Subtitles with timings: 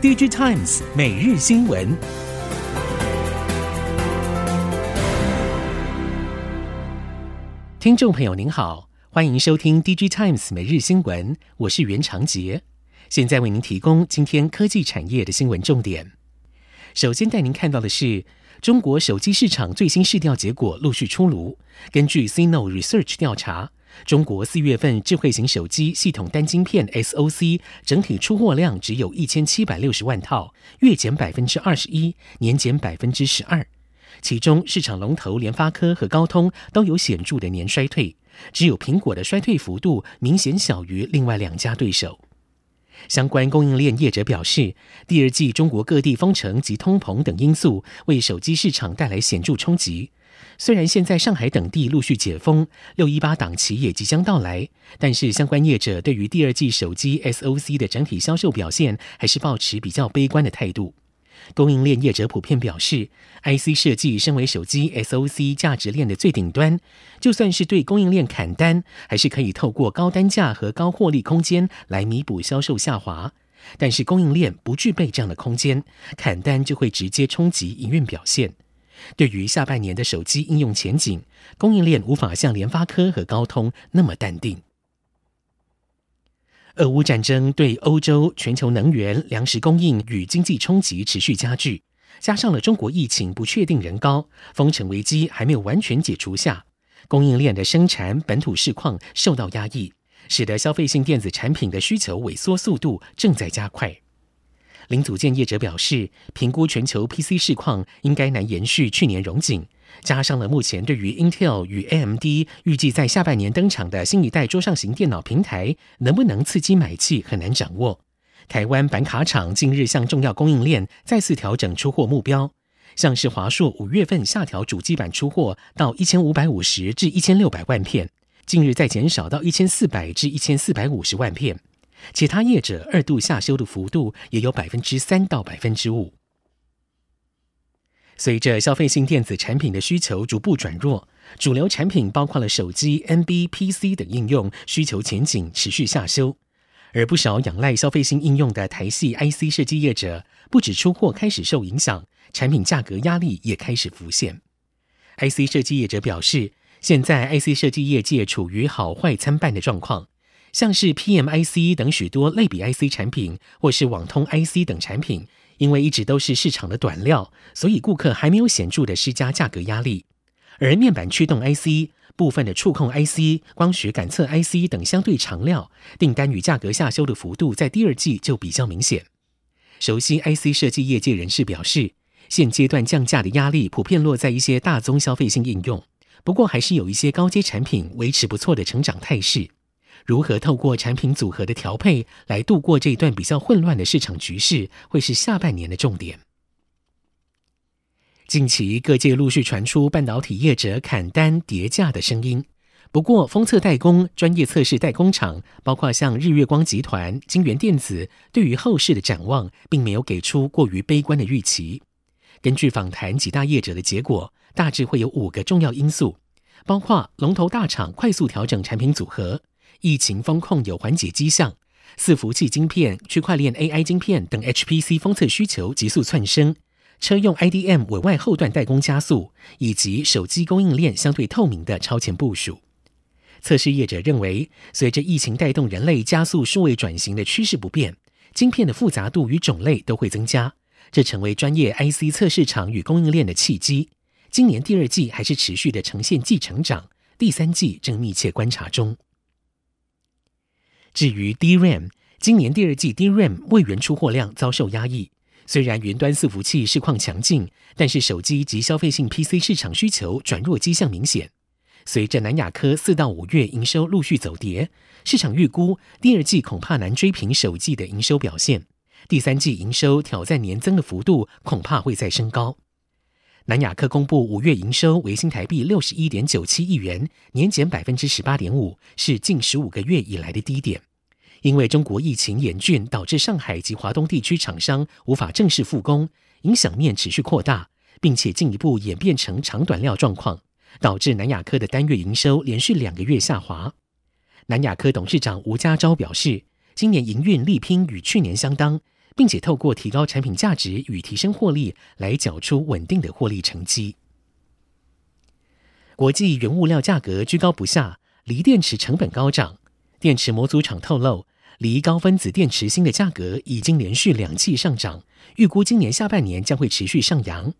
[0.00, 1.88] DG Times 每日新闻，
[7.80, 12.62] 听众朋友您好，欢迎收听 DG Times 每日新闻，我是袁长杰，
[13.08, 16.12] 现在为您提供今天科技产业的新闻重点。
[16.94, 18.24] 首先带您看到的是，
[18.62, 21.58] 中国手机市场最新市调结果陆续出炉，
[21.90, 23.72] 根据 CNO Research 调查。
[24.04, 33.66] 中国四月份智慧型手机系统单晶片 SoC 整体出货量只有一千七百六十万套，月减百分之二十一，年减百分之十二。
[34.20, 38.16] 其中，市场龙头联发科和高通都有显著的年衰退，
[38.52, 42.18] 只有苹果的衰退幅度明显小于另外两家对手。
[43.06, 44.74] 相关供应链业者表示，
[45.06, 50.10] 第二季中国各地封城及通膨等因素为手机市场带来显著冲击。
[50.56, 52.66] 虽然现在上海等地陆续解封，
[52.96, 60.94] 六一八档期也即将到来，但是相关业者对于第二季手机 SoC 的整体销售表现还是抱持比较悲观的态度。
[61.54, 63.08] 供应链业者普遍表示
[63.44, 66.78] ，IC 设计身为手机 SoC 价值链的最顶端，
[67.20, 73.32] 就算是对供应链砍单，还是可以透过高单价和高获利空间来弥补销售下滑。
[73.76, 75.84] 但是供应链不具备这样的空间，
[76.16, 78.54] 砍单就会直接冲击营运表现。
[79.16, 81.22] 对于下半年的手机应用前景，
[81.56, 84.62] 供应链无法像联发科和高通那么淡定。
[86.76, 91.82] 俄乌战争对欧洲、全球能源、粮食供应与经济冲击持续加剧，
[92.20, 96.64] 加上了中国疫情不确定仍高，封城危机还没有完全解除下，
[97.08, 99.92] 供应链的生产本土市况受到压抑，
[100.28, 104.00] 使得消费性电子产品的需求萎缩速度正在加快。
[104.88, 109.66] 零组件业者表示，评估全球 PC 市况应该难延续去年荣景，
[110.02, 112.24] 加上了目前对于 Intel 与 AMD
[112.64, 118.00] 预计在下半年登场的新一代桌上型电脑平台能不能刺激买气很难掌握。
[118.48, 122.50] 台湾板卡厂近日向重要供应链再次调整出货目标，
[122.96, 128.08] 像是华硕五月份下调主机板出货到一千五百五十至一千六百万片，
[128.46, 131.60] 近日再减少到一千四百至一千四百五十万片。
[132.12, 136.14] 其他业者二度下修的幅度也有百分之三到百分之五。
[138.16, 146.36] 随着消费性电子产品的需求逐步转弱，主流产品包括了手机、NB、PC 等应用需求前景持续下修，
[146.92, 154.40] 而不少仰赖消费性应用的台系 IC 设计业者，不止出货开始受影响，产品价格压力也开始浮现。
[155.18, 160.08] IC 设计业者表示，现在 IC 设计业界处于好坏参半的状况。
[160.52, 165.26] 像是 PMIC 等许多类比 IC 产品，或是网通 IC 等产品，
[165.58, 170.06] 因为一直都是市场的短料，所以顾客还没有显著的施加价格压力。
[170.58, 179.06] 而面板驱动 IC、部分的触控 IC、光学感测 IC 等相对长料，订单与价格下修的幅度在第二季就比较明显。
[179.78, 181.92] 熟悉 IC 设计业界人士表示，
[182.28, 185.84] 现阶段降价的压力普遍落在一些大宗消费性应用，
[186.24, 189.48] 不过还是有一些高阶产品维持不错的成长态势。
[190.08, 196.20] 如何透过产品组合的调配来度过这一段比较混乱的市场局势，会是下半年的重点。
[198.26, 202.42] 近期各界陆续传出半导体业者砍单跌价的声音，
[202.90, 211.82] 不过封测代工、专业测试代工厂，包括像日月光集团、金源电子，对于后市的展望，并没有给出过于悲观的预期。
[212.40, 216.16] 根据访谈几大业者的结果，大致会有五个重要因素，
[216.64, 219.42] 包括龙头大厂快速调整产品组合。
[219.80, 221.54] 疫情封控有缓解迹象，
[221.96, 226.56] 伺服器晶片、区块链 AI 晶片等 HPC 封测需求急速窜升，
[226.98, 232.60] 车用 IDM 委外后段代工加速，以及手机供应链相对透明的超前部署。
[233.40, 237.94] 测试业者认为，随着疫情带动人类加速数位转型的趋势不变，
[238.34, 240.52] 晶片的复杂度与种类都会增加，
[240.90, 243.90] 这成为专业 IC 测试厂与供应链的契机。
[244.28, 248.96] 今年第二季还是持续的呈现季成长，第三季正密切观察中。
[250.94, 251.88] 至于 DRAM，
[252.18, 255.10] 今年第二季 DRAM 未元出货量遭受压抑。
[255.46, 261.30] 虽然云端伺服器市况强劲，但是手机及消费性 PC 市场需求转弱迹象明显。
[261.86, 264.70] 随着南亚科四到五月营收陆续走跌，
[265.04, 268.66] 市场预估第二季恐怕难追平首季的营收表现。
[269.08, 272.58] 第三季营收挑战年增的幅度恐怕会再升高。
[273.48, 280.78] 南亚科公布五月营收为新台币六十一点九七亿元，年减百分之十八点五，是近十五个月以来的低点。
[281.40, 286.06] 因为中国疫情严峻，导致上海及华东地区厂商无法正式复工，
[286.42, 287.66] 影响面持续扩大，
[288.02, 290.38] 并且进一步演变成长短料状况，
[290.78, 293.72] 导致南亚科的单月营收连续两个月下滑。
[294.48, 296.42] 南亚科董事长吴家昭表示，
[296.74, 298.78] 今年营运力拼与去年相当，
[299.18, 303.96] 并且透过提高产品价值与提升获利来缴出稳定的获利成绩。
[305.96, 309.56] 国际原物料价格居高不下，锂电池成本高涨。
[309.98, 311.26] 电池模组厂透露，
[311.58, 315.02] 锂高分子电池芯的价格已经连续两季上涨，
[315.34, 317.52] 预估今年下半年将会持续上扬。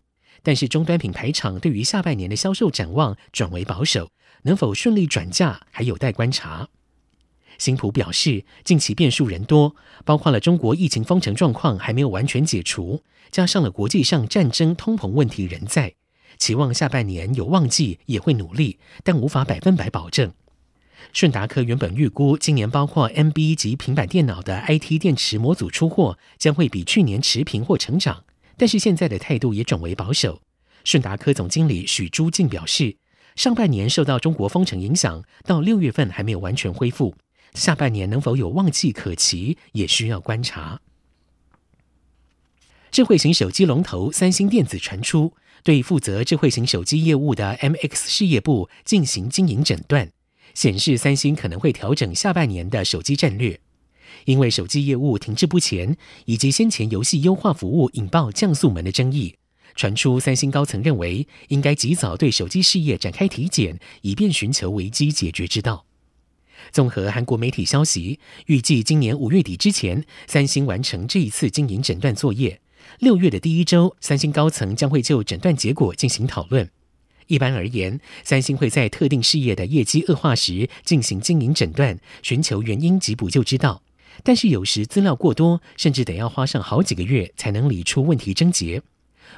[0.45, 4.09] 但是终端品牌厂对于下半年的销售展望转为保守，
[4.43, 6.69] 能否顺利转嫁还有待观察。
[7.59, 9.75] 新普表示，近期变数人多，
[10.05, 15.95] 包括了中国疫情封城状况还没有完全解除，加上了国际上战争、通膨问题仍在。
[16.39, 20.33] 期望下半年有旺季，也会努力，但无法百分百保证。
[21.13, 28.25] 顺达科原本预估今年包括 M B 及平板电脑的 IT 电池模组出货将会比去年持平或成长，
[28.57, 30.41] 但是现在的态度也转为保守。
[30.85, 32.97] 顺达科总经理许朱进表示，
[33.35, 37.15] 上半年受到中国封城影响，到六月份还没有完全恢复，
[37.55, 40.81] 下半年能否有旺季可期，也需要观察。
[42.91, 50.11] 智慧型手机龙头三星电子传出，对负责智慧型手机业务的 MX 事业部进行经营诊断，
[50.55, 53.61] 显示三星可能会调整下半年的手机战略，
[54.25, 59.37] 因为手机业务停滞不前，以及先前游戏优化服务引爆降速门的争议，
[59.75, 65.85] 传出三星高层认为应该及早对手机事业展开体检，以便寻求危机解决之道。
[66.71, 72.61] 综合韩国媒体消息，预计今年五月底之前，三星完成这一次经营诊断作业。
[73.01, 76.69] 六月的第一周，三星高层将会就诊断结果进行讨论。
[77.27, 83.83] 一般而言，三星会在特定事业的业绩恶化时进行经营诊断，寻求原因及补救之道。
[84.25, 88.83] 但是有时资料过多，甚至得要花上好几个月才能理出问题症结。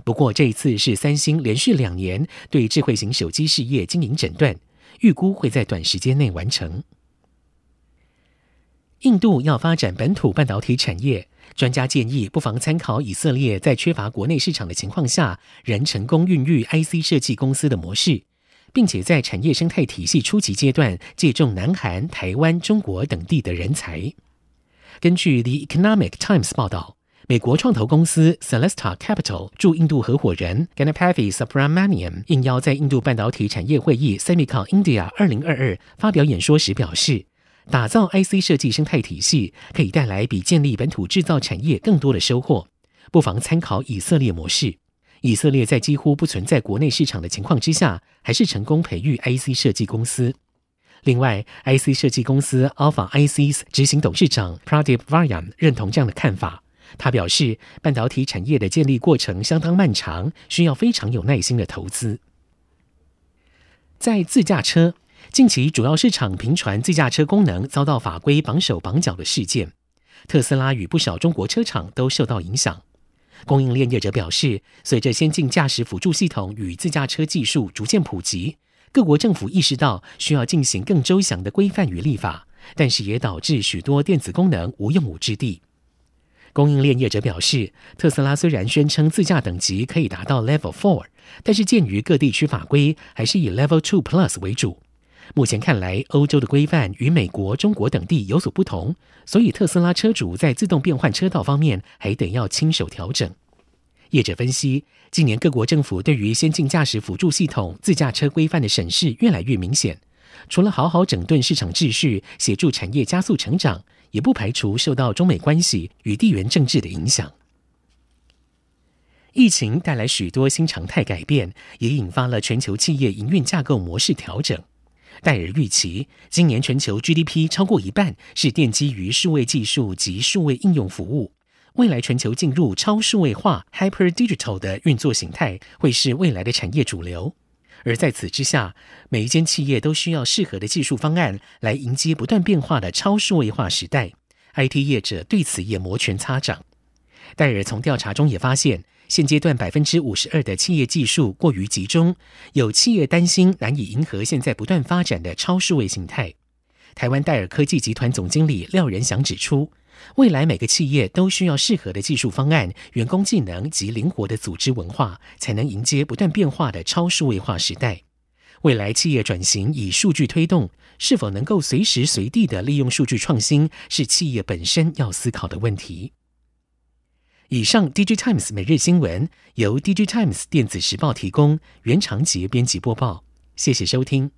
[0.05, 4.55] 不过这一次是三星连续两年对智慧型手机事业经营诊断，
[5.00, 6.84] 预估会在短时间内完成。
[9.00, 11.26] 印度要发展本土半导体产业。
[11.56, 18.23] 专家建议，不妨参考以色列在缺乏国内市场的情况下，仍成功孕育 IC 设计公司的模式，
[18.75, 24.12] 并且在产业生态体系初级阶段借重南韩、台湾、中国等地的人才。
[25.00, 37.30] 根据《The Economic Times》报道，美国创投公司 Celesta Capital 驻印度合伙人 Ganapathy Subramaniam 应邀在印度半导体产业会议 Semicon India 二零二二发表演说时表示。
[37.68, 42.68] 打造 IC 设计生态体系，可以带来比建立本土制造产业更多的收获。
[43.12, 44.78] 不妨参考以色列模式。
[45.22, 50.34] 以色列在几乎不存在国内市场的情况之下，还是成功培育 IC 设计公司。
[51.02, 56.62] 另外，IC 设计公司 Alpha ICs 执行董事长 Pradeep Varyan 认同这样的看法。
[56.98, 62.18] 他表示，半导体产业的建立过程相当漫长，需要非常有耐心的投资。
[63.98, 64.94] 在自驾车。
[65.32, 69.73] 近期主要市场频传自驾车功能遭到法规绑手绑脚的事件，
[70.27, 72.82] 特斯拉与不少中国车厂都受到影响。
[73.47, 78.56] 供应链业者表示，随着先进驾驶辅助系统与自驾车技术逐渐普及，
[78.91, 85.62] 各国政府意识到需要进行更周详的规范与立法，但是也导致许多电子功能无用武之地。
[86.53, 91.05] 供应链业者表示，特斯拉虽然宣称自驾等级可以达到 Level Four，
[91.44, 94.82] 但是鉴于各地区法规，还是以 Level Two Plus 为主。
[95.35, 98.94] 目前看来，欧洲的规范与美国、中国等地有所不同，
[99.25, 103.31] 所以特斯拉车主在自动变换车道方面还得要亲手调整。
[104.10, 110.01] 业者分析，近年各国政府对于先进驾驶辅助系统自驾车规范的审视越来越明显，
[110.49, 117.32] 除了好好整顿市场秩序，协助产业加速成长，也不排除受到中美关系与地缘政治的影响。
[119.32, 124.60] 疫情带来许多新常态改变，也引发了全球企业营运架构模式调整。
[125.22, 131.32] 戴尔预期，今年全球 GDP 超过一半是奠基于数位技术及数位应用服务。
[131.74, 137.34] 未来全球进入超数位化 （Hyper Digital） 的运作形态，会是未来的产业主流。
[137.84, 138.74] 而在此之下，
[139.08, 144.12] 每一间企业都需要适合的技术方案来迎接不断变化的超数位化时代。
[144.55, 146.65] IT 业者对此也摩拳擦掌。
[147.37, 152.15] 戴尔从调查中也发现，现阶段百分之五十二的企业技术过于集中，
[152.53, 156.34] 有企业担心难以迎合现在不断发展的超数位形态。
[156.94, 159.70] 台湾戴尔科技集团总经理廖仁祥指出，
[160.17, 168.03] 未来每个企业都需要适合的技术方案、员工技能及灵活的组织文化，才能迎接不断变化的超数位化时代。
[168.63, 170.69] 未来企业转型以数据推动，
[170.99, 176.13] 是否能够随时随地的利用数据创新，是企业本身要思考的问题。
[177.52, 183.24] 以上 D J Times 每日新闻由 D J Times 电子时报提供，原长杰编辑播报。
[183.56, 184.30] 谢谢收听。